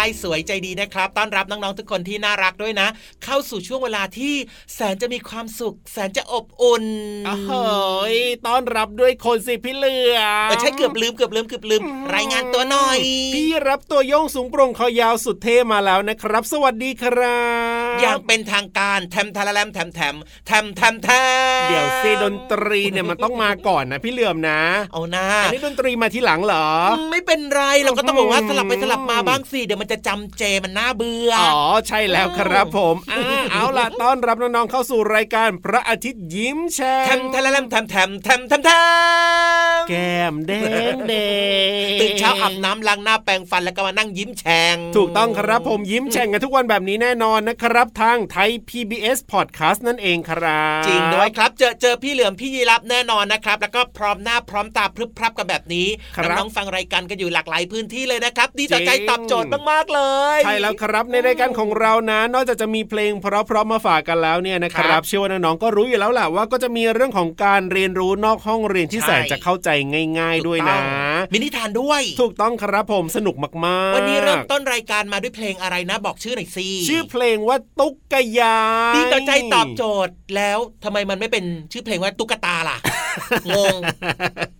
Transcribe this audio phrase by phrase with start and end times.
[0.00, 2.88] ลายสวยใจดีนะครับ ต้อนรับน้องๆทุกคนที่น่ารักด้วยนะ
[3.24, 4.34] เข้าสู่ช่วงเวลาที่
[4.74, 6.84] แสนจะมีความสุข แสนจะอบอุ่น
[7.48, 8.16] เฮ้ย
[8.46, 10.18] ต้อนรับด้วยคนสิพี่เหลือ
[10.60, 11.82] ใช่เกือบลืมเกือบลืมเกือบลืม
[12.14, 12.98] รายงานตัวหน่อย
[13.34, 17.40] พี่รับตัวโยงสูงโปร่งคอยาวสุดเท่มาแล้วนะครับ สวัสดีครั
[17.94, 20.14] บอย่างเป็นทางการแทมทาราแลมแทมแทม
[20.46, 21.08] แทมแทมแท
[21.64, 24.60] มเดี๋ยวซีดนตรีเนี่ยมันต้องมาก่อนนะพี่เหลือมนะ
[24.92, 26.66] เอาหน้าอันนี้ดนตรีมาทีหลังเหรอ
[27.10, 32.96] ไม่เป็นไรเราก็ต้องบอกว่าสลับไปสลับมาบ้างสิเดี๋ยวมันจะจำเจมันน่าเบื่ออ๋อใช่แล้วครับผม
[33.52, 38.70] เอาล่ะต้อนรับน้องๆเข้าสู่รายการพระอาทิตย์ยิ้มแฉ่งแทมแทมแทมแทมแทมแทมแท
[39.80, 40.52] มแก้มแด
[40.94, 41.14] งแด
[41.96, 55.88] งตื่นเช้าอาบน้ำล้างหน้าแปรงฟันแล้วก็มานั่งยิ้มแฉ่งถูกต้องครับผมยิ้มแฉ่งกันทุกวันแบบนี้แน่นอนนะครับ ทางไทย PBS Podcast นั่นเองครับ จริงด้วยครับเจอเจอพี่เหลือมพี่ยีรับแน่นอนนะครับ แล้วก็พร้อมหน้าพร้อมตาพรึบพรับกันแบบนี้
[56.22, 60.02] น้องๆฟังรายการกันอยู่หลากหลายพื้นที่เลยนะคครับ ดีต่อใจจริงตอบโจทย์มากๆเล
[60.36, 69.68] ย ใช่แล้วครับในรายการของเรานะ นอกจากจะมีเพลงเพราะๆมาฝากกันแล้วเนี่ยนะคครัรับบเชื่อว่าน้องๆก็รู้อยู่แล้วแหละว่าก็จะมีเรื่องของการเรียนรู้นอกห้องเรียนที่ใช่แสนจะเข้าใจ
[70.18, 78.60] ง่าย ๆด้วยนะถูกต้องมีนิทานด้วย ถูกต้องครับผมสนุกมากๆ วันนี้เริ่มต้นรายการมาด้วยเพลงอะไรนะ บอกชื่อหน่อยสิชื่อเพลงว่าตุ๊กกยา
[78.92, 82.78] ยดีต่อใจตอบโจทย์แล้วทำไมมันไม่เป็นชื่อเพลงว่าตุ๊กตาล่ะ
[83.50, 83.80] งง
[84.34, 84.59] อื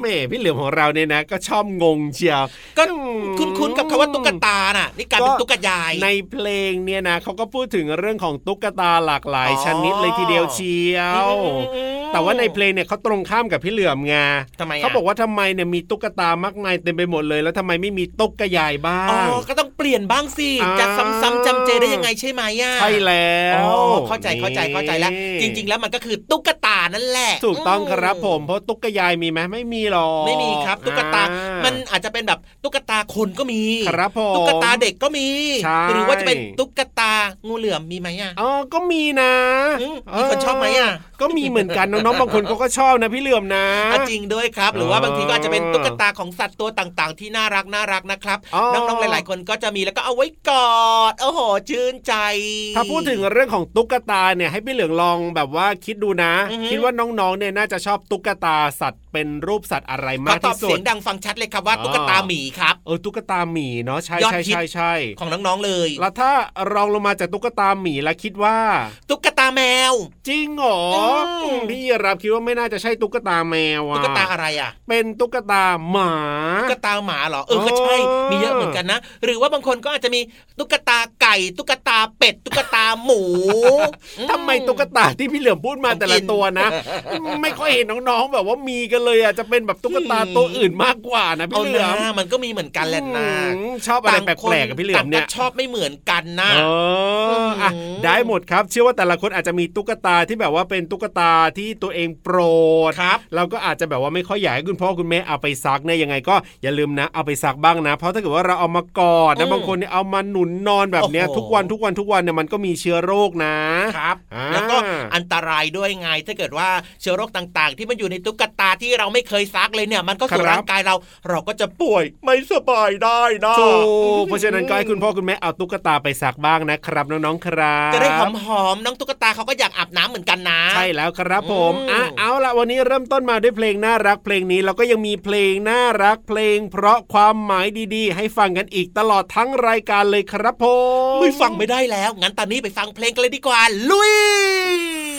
[0.00, 2.44] แหม่พี่เหลือมของเราเนี่ยนะ ก็ชอบงงเชียว
[2.78, 10.98] ก็อืมคุ้นๆกับคำว่าตุ๊กตาน่ะนี่กลารเป็นตุ๊กยาย ในเพลงเนี่ยนะเขาก็พูดถึงเรื่องของตุ๊กตาหลากหลายอ๋อชนิดเลยทีเดียวเชีย
[11.28, 11.34] ว
[11.74, 14.14] อืมแต่ว่าในเพลงเนี่ยเขาตรงข้ามกับพี่เหลือมไง
[14.60, 20.86] ทำไมะเขาบอกว่าทำไมเนี่ยมีตุ๊กตามากมายเต็มไปหมดเลย แล้วทำไมไม่มีตุ๊กยายบ้าอ๋องก็ต้องเปลี่ยนบ้างสิอ่าจะ
[21.22, 23.62] ซ้ำๆจำเจได้ยังไงใช่ไหมอะใช่แล้วอ๋
[23.94, 35.28] อเข้าใจเข้าใจเข้าใจแล้ว จริง ๆ แล้วมันก็คือตุ๊กตานั่นแหละๆถูกต้องมครับผม เพราะตุ๊กยายมีไหมไม่มีหรอกไม่มีครับ ตุ๊กตาอ่มันอาจจะเป็นแบบตุ๊กตาคนก็มีครับผมตุ๊กตาเด็กก็มี
[35.64, 37.12] ใช่หรือว่าจะเป็นตุ๊กตา
[37.46, 39.32] งูเหลือมมีไหมอะอ๋อก็มีนะ
[39.80, 50.78] อืมมีคนชอบไหมอะก็มีเหมือนกันน้องๆบางคนเขาก็ชอบนะพี่เหลือมนะอะจริงด้วยครับ หรือว่าเออบางทีก็อาจจะเป็นตุ๊กตาของสัตว์ตัวต่างๆ ที่น่ารักน่ารักนะครับอ๋อน้องๆหลาย ๆ คนก็จะมีแล้วก็เอาไว้กอ
[51.12, 51.40] ดโอ้โห
[51.70, 52.14] ชื่นใจ
[52.76, 66.30] ถ้าพูดถึงเรื่องของตุ๊กตาเนี่ยให้พี่เหลืองลองแบบว่าคิดดูนะอือฮึคิดว่าน้องๆเนี่ยน่าจะชอบตุ๊กตาสัตว์เป็นรูปสัตว์อะไรขอมากตอบที่สุเสีดยงดังฟังชัดเลยครับว่าอ๋อตุ๊กตาหมีครับเออตุ๊กตาหมีเนาะใช่ยอดใช่ฮิตใช่ใช่ของน้องๆเลย แล้วถ้า
[66.72, 68.56] รองลงมาจากตุ๊กตาหมีแล้วคิดว่า
[69.10, 69.94] ตุ๊กตาแมว
[70.28, 76.12] จริงเหรออืมพี่รับคิดว่าไม่น่าจะใช่ตุ๊กตาแมวอะตุ๊กตาอะไรอะ เป็นตุ๊กตาหมา
[76.60, 80.20] ตุ๊กตาหมาเหรอเออก็ใช่เออมีเยอะเหมือนกันนะ หรือว่าบางคนก็อาจจะมี
[80.58, 83.22] ตุ๊กตาไก่ ตุ๊กตาเป็ด ตุ๊กตาหมู
[84.30, 86.68] ทำไมตุ๊กตาที่พี่เหลือมพูดมาแต่ละตัวนะ
[87.42, 96.62] ไม่ค่อยเห็นน้องๆแบบว่ามีกันเลยอะจะเป็นแบบตุ๊กตาตัวอื่นมากกว่านะเอาพี่เหลือมนะมันก็มีเหมือนกันแหละนะอืมชอบอะไรแปลกๆกับพี่เหลือมเนี่ยต่างก็ชอบไม่เหมือนกันนะเอ
[97.46, 102.38] ออะอืมได้หมดครับ เชื่อว่าแต่ละคนอาจจะมีตุ๊กตาที่แบบว่าเป็นตุ๊กตาที่ตัวเองโปร
[102.90, 113.54] ดครับเราก็อาจจะแบบว่าไม่ค่อยอยากให้คุณพ่อคุณแม่เอาไปซักเนี่ยยังไงก็อย่าลืมนะเอาไปซักบ้างนะ เพราะถ้าเกิดว่าเราเอามากอดอืนะมบางคนเนี่ยเอามาหนุนนอนแบบเนี้ยโอ้โหทุกวันทุกวันทุกวันเนี่ยมันก็มีเชื้อโรคนะ
[113.98, 114.76] ครับอ่าแล้วก็
[115.14, 116.68] อันตรายด้วยไงถ้าเกิดว่า
[117.00, 120.94] เชื้อโรคต่างๆ ที่มันอยู่ในตุ๊กตาที่เราไม่เคยซักเลยเนี่ย มันก็สู่ครับร่างกายเรา
[121.28, 123.72] เราก็จะป่วยไม่สบายได้นะถู
[124.20, 140.64] กเพราะฉะนั้นก็ให้คุณพ่อคุณแม่เอาตุ๊กตาไปซักบ้างนะครับน้องๆครับจะได้หอมๆน้องตุ๊กตาเขาก็อยากอาบน้ำเหมือนกันนะ ใช่แล้วครับผมอืมอะเอาละวันนี้เริ่มต้นมาด้วยเพลงน่ารักเพลงนี้เราก็ยังมีเพลงน่ารักเพลง เพราะความหมายดีๆ ให้ฟังกันอีกตลอดทั้งรายการเลยครับผ
[141.16, 145.17] มไม่ฟังไม่ได้แล้ว งั้นตอนนี้ไปฟังเพลงกันเลยดีกว่า ลุย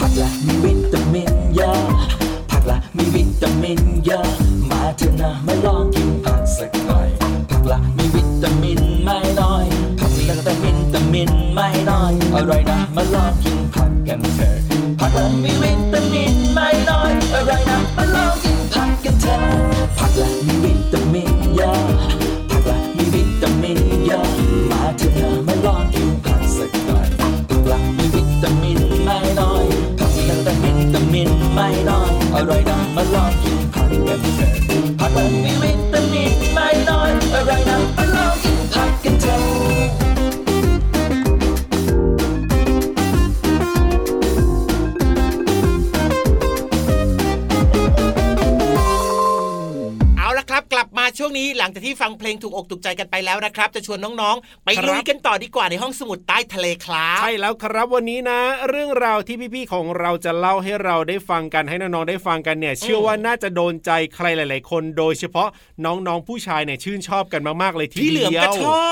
[0.00, 1.78] ผักละมีวิตามินเยอะ
[2.50, 4.26] ผักละมีวิตามินเยอะ
[4.70, 7.08] มาเถอะนะมาลองกินผักสักหน่อย
[7.50, 9.66] ผักละมีวิตามินไม่น้อย
[10.00, 12.75] ผักละแต่วิตามินไม่น้อยอร่อยนะ
[51.66, 65.48] ลังจากที่ฟังเพลงถูกอกถูกใจกันไปแล้วนะครับ จะชวนน้องๆ ไปครับลุยกันต่อดีกว่าในห้องสมุดใต้ทะเลครับใช่แล้วครับวันนี้นะ เรื่องราวที่พี่ๆของเราจะเล่าให้เราได้ฟังกันให้น้องๆได้ฟังกันเนี่ย เชื่อว่าน่าจะโดนใจใครหลาย ๆ คน โดยเฉพาะ
[65.84, 68.86] น้องๆผู้ชายเนี่ยชื่นชอบกันมากๆเลยทีพี่เหลือมก็ชอ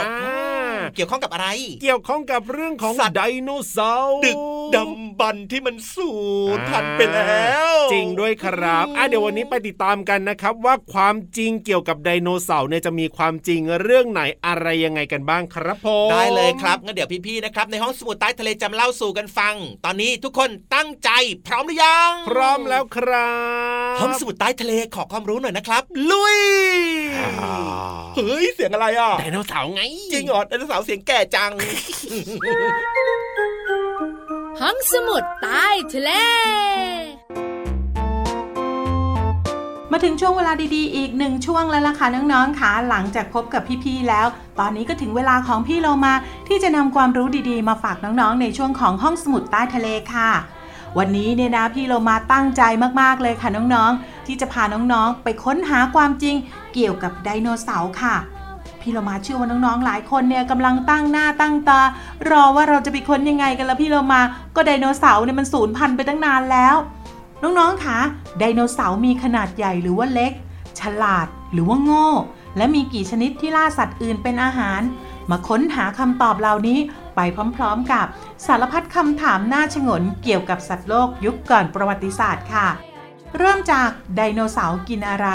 [0.00, 0.53] บอ่า
[0.96, 1.48] เกี่ยวข้องกับอะไร
[1.82, 4.36] เกี่ยวข้องกับเรื่องของสัตว์ไดโนเสาร์ดึก
[4.74, 6.12] ดำบรรพ์ที่มันสู
[6.56, 21.10] ญพันธุ์ไปแล้ว จริงด้วยครับอะเดี๋ยววันนี้ไปติดตามกันนะครับว่าความจริงเกี่ยวกับไดโนเสาร์เนี่ยจะมีความจริงเรื่องไหนอะไรยังไงกันบ้างครับผมได้เลยครับงั้นเดี๋ยวพี่ๆนะครับในห้องสมุดใต้ทะเลจำเล่าสู่กันฟัง ตอนนี้ทุกคนตั้งใจ
[21.46, 23.30] พร้อมหรือยัง พร้อมแล้วครั
[23.94, 26.38] บห้องสมุดใต้ทะเลขอความรู้หน่อยนะครับ ลุย
[28.14, 29.80] เฮ้ยเสียงอะไรอะไดโนเสาร์ไง
[30.12, 31.52] จริงเหรอไดโนเสาร์เสียงแก่จัง
[34.60, 36.10] ห้องสมุดใต้ทะเล
[39.92, 44.26] มาถึงช่วงเวลาดีๆ อีกหนึ่งช่วงแล้วล่ะค่ะน้องๆค่ะหลังจากพบกับพี่ๆแล้ว
[44.58, 46.14] ตอนนี้ก็ถึงเวลาของพี่เรามา
[46.48, 50.30] ที่จะนำความรู้ดีๆ มาฝากน้องๆ ในช่วงของห้องสมุดใต้ทะเลค่ะ
[50.98, 52.62] วันนี้เนี่ยนะพี่เรามาตั้งใจ
[53.00, 56.36] มากๆเลยค่ะน้องๆ ที่จะพาน้องๆ ไปค้นหาความจริง
[56.74, 58.16] เกี่ยวกับไดโนเสาร์ค่ะ
[58.80, 61.80] พี่เรามาเชื่อว่าน้องๆ หลายคนเนี่ยกำลังตั้งหน้าตั้งตา
[62.30, 64.20] รอว่าเราจะไปค้นยังไงกันล้วพี่เรามา
[64.56, 66.76] ก็ไดโนเสาร์เนี่ยมันสูญพันธุ์ไปตั้งนานแล้ว
[67.42, 67.98] น้องๆคะ
[68.38, 70.32] ไดโนเสาร์มีขนาดใหญ่หรือว่าเล็ก
[70.80, 72.08] ฉลาดหรือว่าโง่
[72.56, 74.80] และมีกี่ชนิดที่ล่าสัตว์อื่นเป็นอาหาร
[75.30, 76.78] มาค้นหาคำตอบเหล่านี้
[77.16, 77.20] ไป
[77.56, 78.06] พร้อมๆ กับ
[78.46, 82.68] สารพัดคำถามน่าชงนเกี่ยวกับสัตว์โลกยุคก่อนประวัติศาสตร์ค่ะ
[83.38, 85.28] เริ่มจากไดโนเสาร์กินอะไร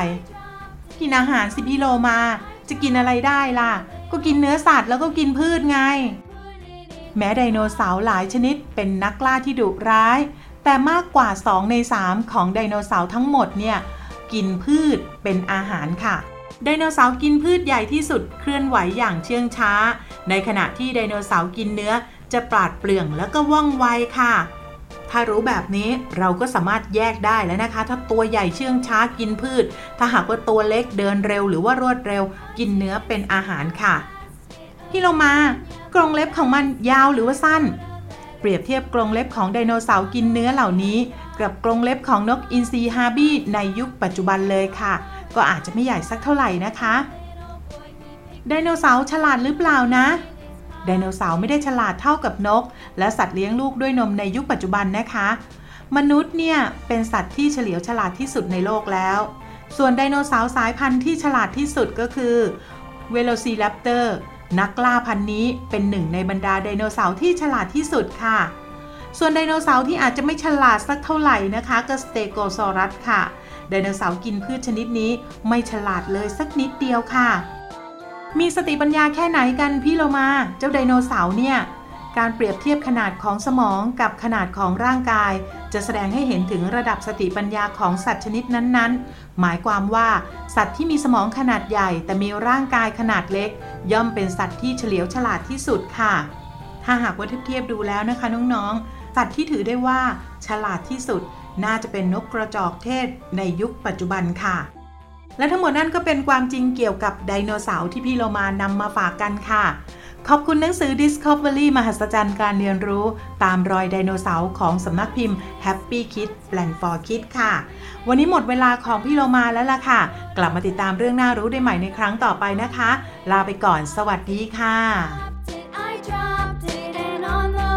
[1.00, 2.20] กินอาหารสิพี่โลมา
[2.70, 3.72] จะกินอะไรได้ล่ะ
[4.12, 5.80] ก็กินเนื้อสัตว์แล้วก็กินพืชไง
[7.18, 10.20] แม้ไดโนเสาร์หลายชนิดเป็นนักล่าที่ดุร้าย
[10.64, 13.78] แต่มากกว่า 2 ใน 3 ของไดโนเสาร์ทั้งหมดเนี่ย
[14.34, 16.16] กินพืชเป็นอาหารค่ะ
[16.64, 19.74] ไดโนเสาร์กินพืชใหญ่ที่สุดเคลื่อนไหวอย่างเชื่องช้า
[20.30, 21.94] ในขณะที่ไดโนเสาร์กินเนื้อ
[22.34, 23.86] จะปราดเปรื่องแล้วก็ว่องไว
[24.18, 24.34] ค่ะ
[25.10, 29.66] ถ้ารู้แบบนี้เราก็สามารถแยกได้แล้วนะคะ ถ้าตัวใหญ่เชื่องช้ากินพืช
[29.98, 32.24] ถ้าหากว่าตัวเล็กเดินเร็วหรือว่ารวดเร็ว
[32.58, 33.96] กินเนื้อเป็นอาหารค่ะ
[34.90, 35.34] พี่โลมา
[35.96, 37.64] กรงเล็บของมันยาวหรือว่าสั้น
[38.40, 40.98] เปรียบเทียบกรงเล็บของไดโนเสาร์กินเนื้อเหล่านี้
[41.40, 44.94] กับกรงเล็บของนกอินทรี harpy ในยุคปัจจุบันเลยค่ะ
[45.36, 46.96] ก็อาจจะไม่ใหญ่สักเท่าไหร่นะคะ
[48.48, 50.06] ไดโนเสาร์ฉลาดหรือเปล่านะ
[50.86, 52.64] ไดโนเสาร์ไม่ได้ฉลาดเท่ากับนก
[53.00, 55.28] และสัตว์เลี้ยงลูกด้วยนมในยุคปัจจุบันนะคะ
[55.98, 56.58] มนุษย์เนี่ย
[56.88, 59.20] เป็นสัตว์ที่เฉลียวฉลาดที่สุดในโลกแล้ว
[59.78, 62.36] ส่วนไดโนเสาร์สายพันธุ์ที่ฉลาดที่สุดก็คือ
[63.12, 64.16] เวโ c ซี r ร p เตอร์
[64.60, 68.40] นักล่าพันธุ์นี้เป็นหนึ่งในบรรดาไดโนเสาร์ที่ฉลาดที่สุดค่ะ
[69.20, 73.22] ส่วนไดโนเสาร์ที่อาจจะไม่ฉลาดสักเท่าไหร่นะคะก็สเตโกซอรัสค่ะ
[73.70, 75.12] ไดโนเสาร์กินพืชชนิดนี้
[75.48, 77.30] ไม่ฉลาดเลยสักนิดเดียวค่ะ
[78.40, 81.58] มีสติปัญญาแค่ไหนกันพี่โลมา เจ้าไดโนเสาร์เนี่ย
[82.18, 85.34] การเปรียบเทียบขนาดของสมองกับขนาดของร่างกาย
[85.74, 90.10] จะแสดงให้เห็นถึงระดับสติปัญญาของสัตว์ชนิดนั้นๆ หมายความว่า
[90.56, 93.50] สัตว์ที่มีสมองขนาดใหญ่ แต่มีร่างกายขนาดเล็ก
[93.92, 96.14] ย่อมเป็นสัตว์ที่เฉลียวฉลาดที่สุดค่ะ
[96.84, 100.00] ถ้าหากว่าเทียบดูแล้วนะคะน้องๆสัตว์ที่ถือได้ว่า
[100.48, 101.22] ฉลาดที่สุด
[101.66, 104.58] น่าจะเป็นนกกระจอกเทศในยุคปัจจุบันค่ะ
[105.38, 109.66] และทั้งหมดนั่นก็เป็นความจริงเกี่ยวกับไดโนเสาร์ที่พี่โลมานำมาฝากกันค่ะ
[110.28, 113.06] ขอบคุณหนังสือ Discovery มหัศจรรย์การเรียนรู้
[113.44, 117.54] ตามรอยไดโนเสาร์ของสำนักพิมพ์ Happy Kids Plan for Kids ค่ะ
[118.08, 120.02] วันนี้หมดเวลาของพี่โลมาแล้วล่ะค่ะ
[120.38, 122.90] กลับมาติดตามเรื่องน่ารู้ได้ใหม่ในครั้งต่อไปนะคะ
[123.32, 124.78] ลาไปก่อน สวัสดีค่ะ
[126.10, 127.69] dropped it, and on the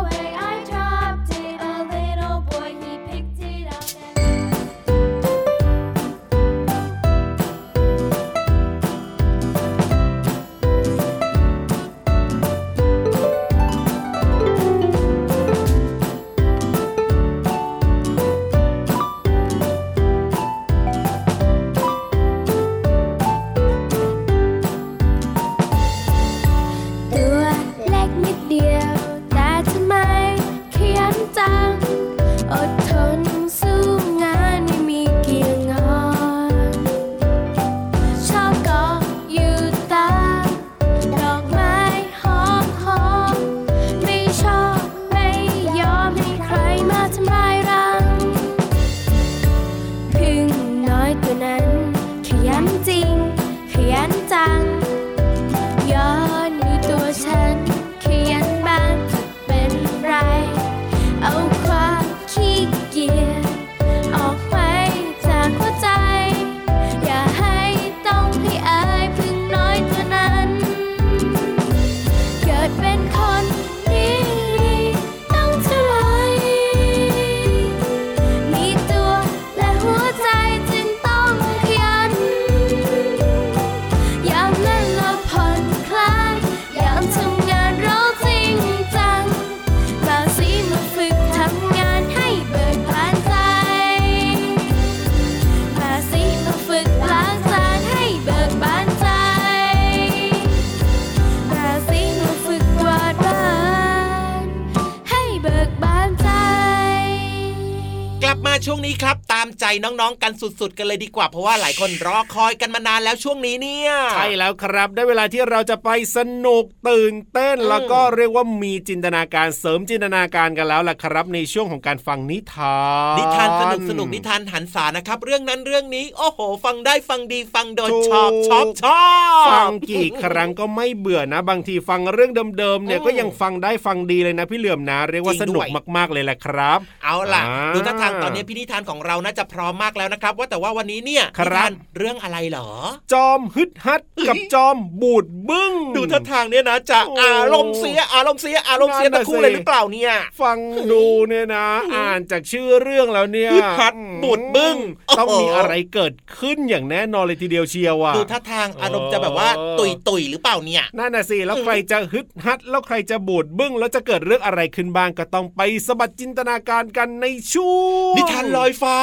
[108.67, 122.79] ช่วงนี้ครับ ตามใจน้องๆกันสุดๆ กันเลยดีกว่า เพราะว่าหลายคนรอคอยกันมานานแล้วช่วงนี้เนี่ย ใช่แล้วครับ ได้เวลาที่เราจะไปสนุกตื่นเต้นอืมแล้วก็เรียกว่ามีจินตนาการเสริมจินตนาการกันแล้วล่ะครับ ในช่วงของการฟังนิทา
[123.15, 129.05] น นิทานสนุกสนุกนิทานหันษานะครับ เรื่องนั้นเรื่องนี้ โอ้โห ฟังได้ฟังดีฟังโดนถูกชอบชอบชอ
[129.45, 142.71] บฟังกี่ครั้งก็ไม่เบื่อนะ บางทีฟังเรื่องเดิมๆเนี่ยอืมก็ยังฟังได้ฟังดีเลยนะพี่เหลื่อมนะ เรียกว่าจริสงด้วยนุกมากๆเลยแหละครับ เอาล่ะอ่าดูท่าทางตอนนี้พี่นิทานของเราน่าจะพร้อมมากแล้วนะครับ ว่าแต่ว่าวันนี้เนี่ยครับนิทานเรื่องอะไรเหรอ
[143.13, 150.59] จอมฮึดฮัดกับจอมบูดบึ้งดูท่าทางเนี่ยนะจะโอ้อารมณ์เสียอารมณ์เสียอารมณ์เสียนั่ตะนน่ะคู่สิเลยหรือเปล่าเนี่ย ฟัง
[150.93, 154.77] ดูเนี่ยนะ อ่านจากชื่อเรื่องแล้วเนี่ยฮึดฮัดบูดบึ้ง
[155.19, 167.75] ต้องโอ้โหมีอะไรเกิดขึ้นอย่างแน่นอนเลยทีเดียวเชียวว่ะดูท่าทางอารมณ์จะแบบว่าเออตุยตุยๆหรือเปล่าเนี่ยนั่นน่ะสิแล้วใครจะฮึดฮัด แล้วใครจะบูดบึ้งแล้วจะเกิดเรื่องอะไรขึ้นบ้างก็ต้องไปสะบัดจินตนาการกันในช่ว
[168.13, 168.99] งนิทานลอยฟ้า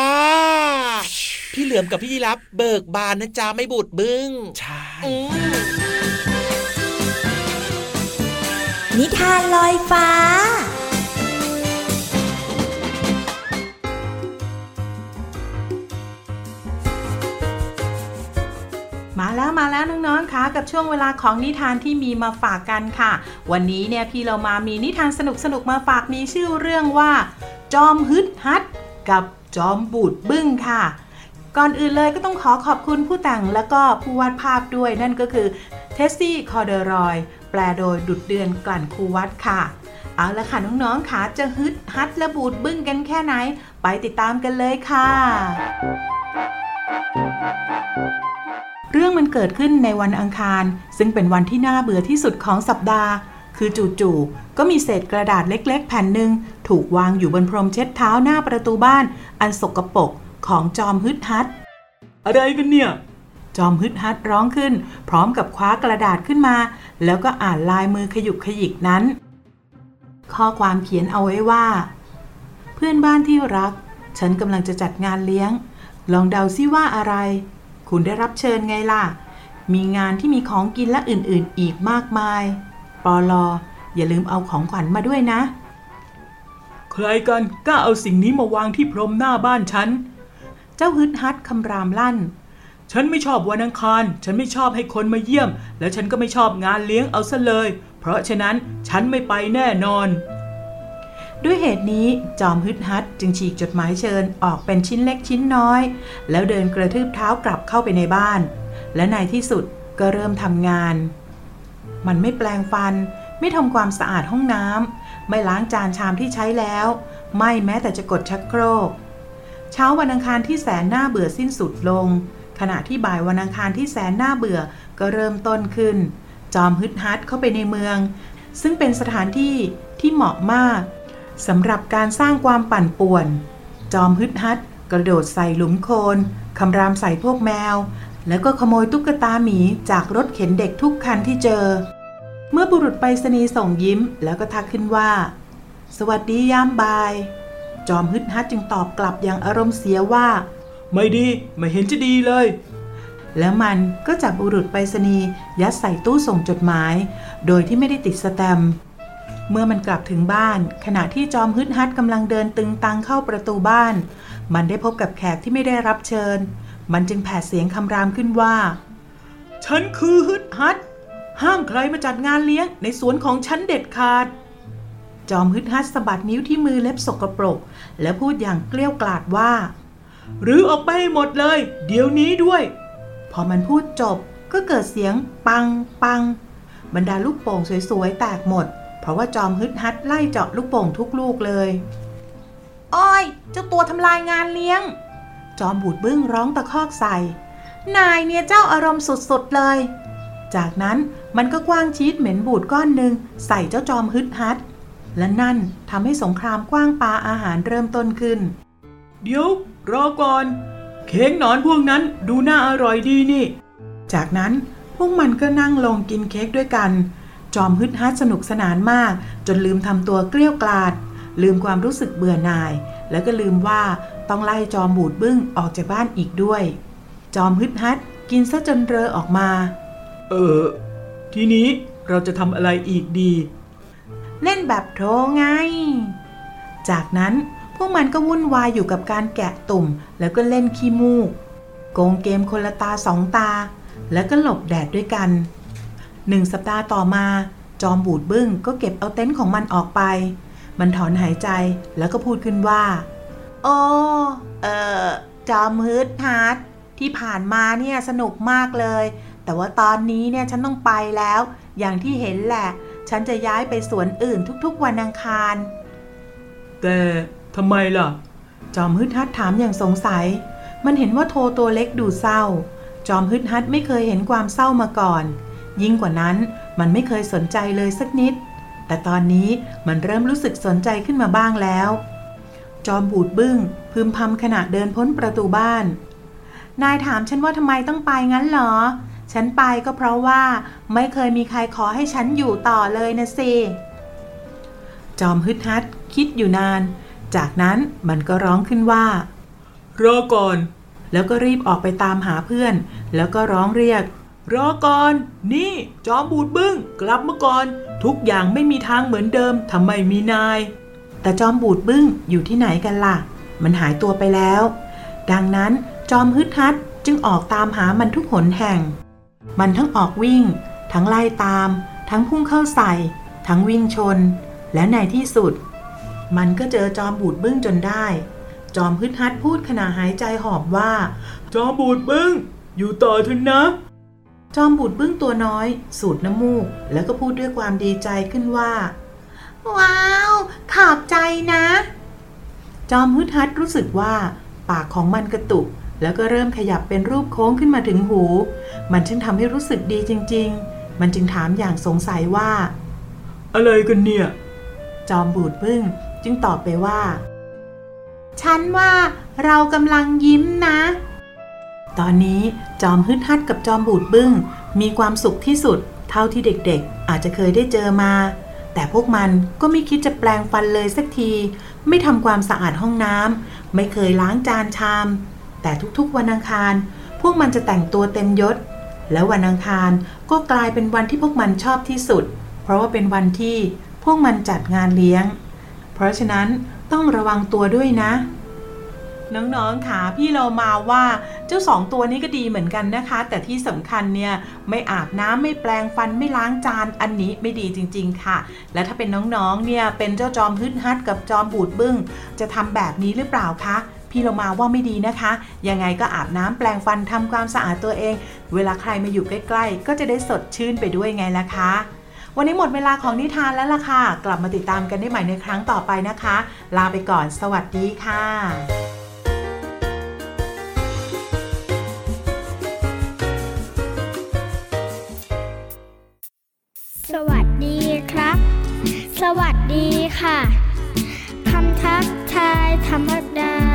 [1.53, 4.29] พี่เหลือมกับพี่ยีรับเบิกบานนะจ๊ะไม่บูดบึ้ง
[4.59, 5.59] ใช่อืม
[8.97, 10.07] นิทานลอยฟ้า
[19.19, 23.11] มาแล้วมาแล้วน้องๆคะกับช่วงเวลาของนิทานที่มีมาฝากกันค่ะ
[23.51, 25.21] วันนี้เนี่ยพี่โลมามีนิทานส
[25.53, 27.11] นุกๆมาฝากมีชื่อเรื่องว่า
[27.73, 28.63] จอมฮึดฮัด
[29.09, 29.23] กับ
[29.55, 30.83] จอมบูดบึ้งค่ะ
[31.57, 35.47] ก่อนอื่นเลยก็ต้องขอขอบคุณผู้แต่งแล้วก็ผู้วาดภาพด้วยนั่นก็คือ
[35.93, 37.15] เทสซี่คอเดรอย
[37.51, 39.61] แปลโดยดุจเดือนกลั่นคูวัฒน์ค่ะ
[40.15, 43.33] เอาละค่ะน้องๆค่ะจะฮึดฮัดและบูดบึ้งกันแค่ไหน
[43.83, 45.09] ไปติดตามกันเลยค่ะ
[48.93, 50.63] เรื่องมันเกิดขึ้นในวันอังคาร
[50.97, 53.11] ซึ่งเป็นวันที่น่าเบื่อที่สุดของสัปดาห์
[53.61, 56.31] คือจู่ๆก็มีเศษกระดาษเล็ก ๆ แผ่นหนึ่ง
[56.67, 59.03] ถูกวางอยู่บนพรมเช็ดเท้าหน้าประตูบ้าน
[59.41, 60.11] อันสกปรก
[60.47, 61.47] ของจอมฮึดฮัด
[62.25, 62.89] อะไรกันเนี่ย
[63.57, 64.73] จอมฮึดฮัดร้องขึ้น
[65.09, 66.55] พร้อมกับคว้ากระดาษขึ้นมา
[67.05, 69.03] แล้วก็อ่านลายมือขยุกขยิกนั้น
[70.33, 71.65] ข้อความเขียนเอาไว้ว่า
[72.75, 73.73] เพื่อนบ้านที่รัก
[74.19, 75.51] ฉันกำลังจะจัดงานเลี้ยง
[76.13, 77.13] ลองเดาซิว่าอะไร
[77.89, 79.03] คุณได้รับเชิญไงล่ะ
[79.73, 82.43] มีงานที่มีของกินและอื่นๆ อีกมากมาย
[83.05, 83.45] ปอลอ
[83.95, 85.39] อย่าลืมเอาของขวัญมาด้วยนะ
[86.91, 89.89] ใครกันกล้าเอาสิ่งนี้มาวางที่พรมหน้าบ้านฉัน
[90.77, 92.17] เจ้าฮึดฮัดคำรามลั่น
[92.91, 97.67] ฉันไม่ชอบวันอังคาร ฉันไม่ชอบให้คนมาเยี่ยม และฉันก็ไม่ชอบงานเลี้ยงเอาซะเลย
[97.99, 98.55] เพราะฉะนั้น
[98.89, 100.07] ฉันไม่ไปแน่นอน
[101.43, 102.07] ด้วยเหตุนี้
[102.39, 105.81] จอมฮึดฮัดจึงฉีกจดหมายเชิญออกเป็นชิ้นเล็กชิ้นน้อย
[106.31, 108.39] แล้วเดินกระทืบเท้ากลับเข้าไปในบ้าน
[108.95, 109.63] และในที่สุด
[109.99, 110.95] ก็เริ่มทำงาน
[112.07, 112.93] มันไม่แปลงฟัน
[113.39, 116.87] ไม่ทำความสะอาดห้องน้ำไม่ล้างจานชามที่ใช้แล้ว
[117.37, 118.89] ไม่แม้แต่จะกดชักโครก
[119.73, 122.07] เช้าวันอังคารที่แสนน่าเบื่อสิ้นสุดลง
[122.59, 124.59] ขณะที่บ่ายวันอังคารที่แสนน่าเบื่อ
[124.99, 125.97] ก็เริ่มต้นขึ้น
[126.55, 127.97] จอมฮึดฮัดเข้าไปในเมือง
[128.61, 129.55] ซึ่งเป็นสถานที่
[129.99, 130.81] ที่เหมาะมาก
[131.47, 133.27] สำหรับการสร้างความปั่นป่วน
[133.93, 134.59] จอมฮึดฮัด
[134.91, 136.17] กระโดดใส่หลุมโคลน
[136.59, 137.75] คำรามใส่พวกแมว
[138.29, 141.65] แล้วก็ขโมยตุ๊กตาหมีจากรถเข็นเด็กทุกคันที่เจอ
[142.51, 145.11] เมื่อบุรุษไปรษณีย์ส่งยิ้มแล้วก็ทักขึ้นว่า
[145.97, 147.13] สวัสดียามบ่าย
[147.87, 150.27] จอมฮึดฮัดจึงตอบกลับอย่างอารมณ์เสียว่า
[150.93, 152.45] ไม่ดี ไม่เห็นจะดีเลย
[153.39, 155.25] แล้วมันก็จับบุรุษไปรษณีย์
[155.61, 156.93] ยัดใส่ตู้ส่งจดหมาย
[157.47, 158.71] โดยที่ไม่ได้ติดสแตมป์
[159.51, 163.95] เมื่อมันกลับถึงบ้าน ขณะที่จอมฮึดฮัดกำลังเดินตึงตังเข้าประตูบ้าน
[164.53, 166.37] มันได้พบกับแขกที่ไม่ได้รับเชิญ
[166.93, 168.55] มันจึงแผดเสียงคำรามขึ้นว่า
[169.65, 170.77] ฉันคือฮึดฮัด
[171.41, 174.25] ห้ามใครมาจัดงานเลี้ยงในสวนของฉันเด็ดขาด
[175.29, 177.57] จอมฮึดฮัดสะบัดนิ้วที่มือเล็บสกปรก
[178.01, 179.51] และพูดอย่างเกลี้ยวกล่อดว่า
[180.43, 182.61] หรือออกไปหหมดเลย เดี๋ยวนี้ด้วย
[183.31, 184.17] พอมันพูดจบ
[184.51, 185.13] ก็เกิดเสียง
[185.47, 185.65] ปัง
[186.03, 186.21] ปัง
[186.95, 188.65] บรรดาลูกโป่งสวยๆแตกหมด
[188.99, 191.69] เพราะว่าจอมฮึดฮัดไล่เจาะลูกโป่งทุกลูกเลย
[192.95, 194.81] อ้อย เจ้าตัวทำลายงานเลี้ยง
[195.59, 197.15] จอมบูดบึ้งร้องตะคอกใส่
[197.97, 199.77] นายเนี่ยเจ้าอารมณ์สุดๆเลย
[200.55, 200.97] จากนั้น
[201.37, 203.13] มันก็กว้างชีสเหม็นบูดก้อนหนึ่ง
[203.47, 204.57] ใส่เจ้าจอมฮึดฮัด
[205.17, 205.57] และนั่น
[205.89, 208.39] ทำให้สงครามกว้างปาอาหารเริ่มต้นขึ้น
[209.23, 209.47] เดี๋ยว
[209.91, 210.45] รอก่อน
[211.07, 213.45] เค้กหนอนพวกนั้นดูน่าอร่อยดีนี่
[214.13, 214.51] จากนั้น
[214.95, 216.91] พวกมันก็นั่งลงกินเค้กด้วยกัน
[217.55, 219.13] จอมฮึดฮัดสนุกสนานมาก
[219.47, 220.93] จนลืมทำตัวเกลี้ยวกลาด
[221.41, 222.71] ลืมความรู้สึกเบื่อหน่าย
[223.11, 223.81] แล้วก็ลืมว่า
[224.29, 226.63] ต้องไล่จอมบูดบึ้งออกจากบ้านอีกด้วย
[227.35, 227.97] จอมฮึดฮัด
[228.29, 229.49] กินซะจนเรอออกมา
[230.29, 230.59] เออ
[231.33, 231.67] ทีนี้
[232.07, 233.31] เราจะทำอะไรอีกดี
[234.43, 235.45] เล่นแบบโทรไง
[236.89, 237.33] จากนั้น
[237.75, 239.85] พวกมันก็วุ่นวายอยู่กับการแกะตุ่ม
[240.19, 241.29] แล้วก็เล่นขี้มูก
[241.93, 243.49] โกงเกมคนละตาสองตา
[244.13, 245.29] แล้วก็หลบแดดด้วยกัน
[246.29, 247.25] หนึ่งสัปดาห์ต่อมา
[247.81, 250.01] จอมบูดบึ้งก็เก็บเอาเต็นท์ของมันออกไป
[250.79, 251.49] มันถอนหายใจ
[251.97, 252.83] แล้วก็พูดขึ้นว่า
[253.63, 253.77] โอ้
[254.63, 254.67] เอ
[255.05, 255.07] อ
[255.49, 256.55] จอมฮึดฮาร์ด
[256.99, 259.05] ที่ผ่านมาเนี่ยสนุกมากเลย
[259.43, 261.41] แต่ว่าตอนนี้เนี่ยฉันต้องไปแล้ว
[261.79, 262.69] อย่างที่เห็นแหละ
[263.09, 265.55] ฉันจะย้ายไปสวนอื่นทุกๆวันอังคาร
[266.81, 266.97] แต่
[267.55, 268.07] ทำไมล่ะ
[268.75, 270.25] จอมฮึดฮัดถามอย่างสงสัย
[270.85, 272.41] มันเห็นว่าโทตัวเล็กดูเศร้า
[273.07, 275.23] จอมฮึดฮัดไม่เคยเห็นความเศร้ามาก่อน
[275.81, 276.35] ยิ่งกว่านั้น
[276.79, 278.33] มันไม่เคยสนใจเลยสักนิด
[278.89, 279.49] แต่ตอนนี้
[279.87, 281.89] มันเริ่มรู้สึกสนใจขึ้นมาบ้างแล้ว
[282.87, 283.57] จอมบูดบึ้ง
[283.91, 285.85] พึมพำขณะเดินพ้นประตูบ้าน
[286.83, 288.73] นายถามฉันว่าทำไมต้องไปงั้นเหรอ
[289.33, 290.41] ฉันไปก็เพราะว่า
[290.93, 293.51] ไม่เคยมีใครขอให้ฉันอยู่ต่อเลยนะสิ
[295.19, 296.81] จอมฮึดฮัดคิดอยู่นาน
[297.35, 297.77] จากนั้น
[298.09, 299.05] มันก็ร้องขึ้นว่า
[300.03, 300.57] รอก่อน
[301.13, 302.75] แล้วก็รีบออกไปตามหาเพื่อน
[303.15, 304.03] แล้วก็ร้องเรียก
[304.53, 305.13] รอก่อน
[305.53, 305.71] นี่
[306.07, 307.65] จอมบูดบึ้ง กลับมาก่อน
[308.03, 310.59] ทุกอย่างไม่มีทางเหมือนเดิมทำไมมีนาย
[311.21, 313.15] แต่จอมบูดบึ้งอยู่ที่ไหนกันล่ะ
[313.63, 314.61] มันหายตัวไปแล้ว
[315.31, 315.71] ดังนั้น
[316.11, 318.79] จอมฮึดฮัดจึงออกตามหามันทุกหนแห่ง
[319.59, 320.43] มันทั้งออกวิ่ง
[320.93, 321.69] ทั้งไล่ตาม
[322.09, 322.93] ทั้งพุ่งเข้าใส่
[323.47, 324.17] ทั้งวิ่งชน
[324.73, 325.53] และในที่สุด
[326.37, 328.05] มันก็เจอจอมบูดบึ้งจนได้
[328.75, 330.91] จอมฮึดฮัดพูดขณะหายใจหอบว่า
[331.53, 332.31] จอมบูดบึ้ง
[332.77, 333.61] อยู่ต่อเถอะนะ
[334.55, 335.67] จอมบูดบึ้งตัวน้อย
[335.99, 338.71] สูดน้ำมูก แล้วก็พูดด้วยความดีใจขึ้นว่า
[339.77, 340.33] ว้าว
[340.73, 341.15] ขอบใจ
[341.53, 341.65] นะ
[342.91, 344.13] จอมฮึดฮัดรู้สึกว่า
[344.69, 345.65] ปากของมันกระตุก
[346.01, 348.23] แล้วก็เริ่มขยับเป็นรูปโค้งขึ้นมาถึงหู
[348.91, 352.51] มันจึงทำให้รู้สึกดีจริง ๆ มันจึงถามอย่างสงสัยว่า
[353.53, 354.27] อะไรกันเนี่ย
[355.09, 355.81] จอมบูดบึ้ง
[356.23, 357.01] จึงตอบไปว่า
[358.41, 358.91] ฉันว่า
[359.45, 360.79] เรากำลังยิ้มนะ
[361.99, 362.41] ตอนนี้
[362.81, 364.31] จอมฮึดฮัดกับจอมบูดบึ้ง
[364.81, 368.13] มีความสุขที่สุด เท่าที่เด็กๆ อาจจะเคยได้เจอมา
[368.73, 369.29] แต่พวกมัน
[369.61, 371.31] ก็ไม่คิดจะแปลงฟันเลยสักที
[371.87, 375.07] ไม่ทำความสะอาดห้องน้ำไม่เคยล้างจานชาม
[375.61, 376.73] แต่ทุกๆวันอังคาร
[377.21, 378.55] พวกมันจะแต่งตัวเต็มยศ
[379.11, 379.91] แล้ววันอังคาร
[380.31, 382.23] ก็กลายเป็นวันที่พวกมันชอบที่สุด
[382.63, 383.57] เพราะว่าเป็นวันที่
[384.03, 385.23] พวกมันจัดงานเลี้ยง
[385.93, 386.47] เพราะฉะนั้น
[386.91, 388.11] ต้องระวังตัวด้วยนะ
[389.35, 391.03] น้องๆค่ะพี่เรามาว่า
[391.47, 394.33] เจ้าสองตัวนี้ก็ดีเหมือนกันนะคะ แต่ที่สำคัญเนี่ย
[394.69, 398.37] ไม่อาบน้ำไม่แปลงฟันไม่ล้างจานอันนี้ไม่ดีจริง ๆ ค่ะ
[398.73, 401.95] และถ้าเป็นน้องๆเนี่ยเป็นเจ้าจอมฮึดฮัดกับจอมบูดบึ้ง
[402.39, 403.77] จะทำแบบนี้หรือเปล่าคะ
[404.11, 405.31] พี่เรามาว่าไม่ดีนะคะ
[405.69, 408.15] ยังไงก็อาบน้ำแปลงฟันทำความสะอาดตัวเอง
[408.53, 411.71] เวลาใครมาอยู่ใกล้ๆ ก็จะได้สดชื่นไปด้วยไงล่ะคะ
[412.37, 416.35] วันนี้หมดเวลาของนิทานแล้วล่ะค่ะ กลับมาติดตามกันได้ใหม่ในครั้งต่อไปนะคะ
[416.77, 418.98] ลาไปก่อน สวัสดีค่ะ
[429.73, 429.87] ดี
[430.19, 430.37] ค่ะ
[431.49, 433.68] คำทักทายธรรมดา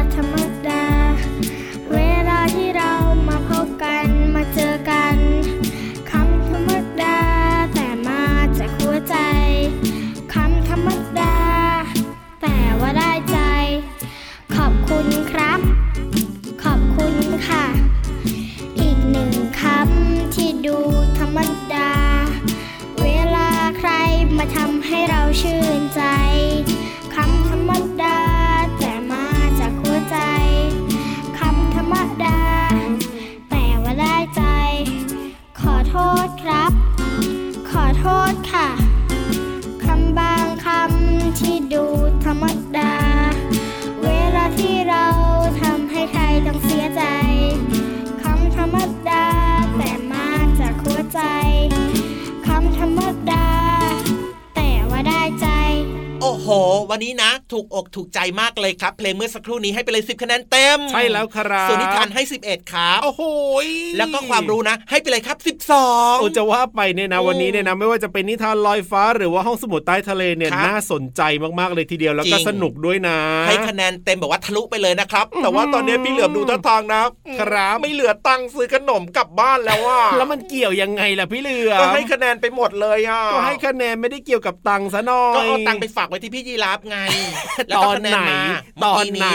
[57.55, 63.23] ถูกอกถูกใจมากเลยครับ เพลงเมื่อสักครู่นี้ให้ไปเลย 10 คะแนนเต็ม ใช่แล้วครับส่วนนิทานให้ 11 ครับโอ้โห
[63.67, 65.39] ยแล้วก็ความรู้นะ ให้ไปเลยครับ
[65.79, 71.23] 12โอ้จะว่าไปเนี่ยนะอืมวันนี้เนี่ยนะไม่ว่าจะเป็นนิทานลอยฟ้า หรือว่าห้องสมุดใต้ทะเลเนี่ยครับน่าสนใจ
[71.59, 73.17] มากๆเลยทีเดียวแล้วก็จริงสนุกด้วยนะ
[73.49, 77.03] ให้คะแนนเต็มแบบว่าทะลุไปเลยนะครับ แต่ว่าตอนนี้พี่เหลือมดูท่าทางนะ
[77.41, 86.99] ครับไม่เหลือตังค์ซื้อขนมกลับบ้านแล้วว่าแล้วมันเกี่ยวยังไงล่ะพี่เหลือก็ให้คะแนนไปหมดเลยอะก็ให้คะแนนไม่ได้เกี่ยวกับตังค์ซะหน่อยก็เอาตังค์ไปฝากไว้ไว้ที่พี่ยีราฟไง
[87.59, 88.43] ตแล้วก็อนคะแนไหนมา
[88.85, 89.29] ตอนเมื่กี้ไหน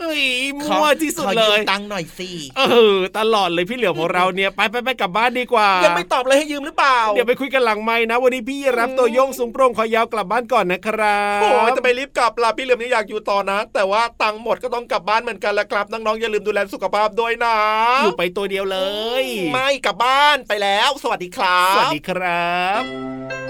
[0.00, 0.22] เอ้ย
[0.64, 2.62] ขอมั่วที่สุดขอเลยืยมตังค์หน่อยสิเอ
[2.94, 17.56] อตลอดเลยพี่เหลือมของเราเนี่ยไปไปไปกลับบ้านดีกว่ายังไม่ตอบเลยให้ยืมหรือเปล่าเดี๋ยวไปคุยกันหลังไม้นะ วันนี้พี่รับตัวโยงสูงโปร่งคอยาวกลับบ้านก่อนนะครับโอ้ยจะไปรีบกลับล่ะพี่เหลือมนี่อยากอยู่ต่อนะ แต่ว่าตังค์หมดก็ต้องกลับบ้านเหมือนกันแล้วครับน้องๆอย่าลืมดูแลสุขภาพด้วยนะ
[18.02, 18.78] อยู่ไปตัวเดียวเล
[19.22, 23.49] ย ไม่กลับบ้านไปแล้ว สวัสดีครับ สวัสดีครับ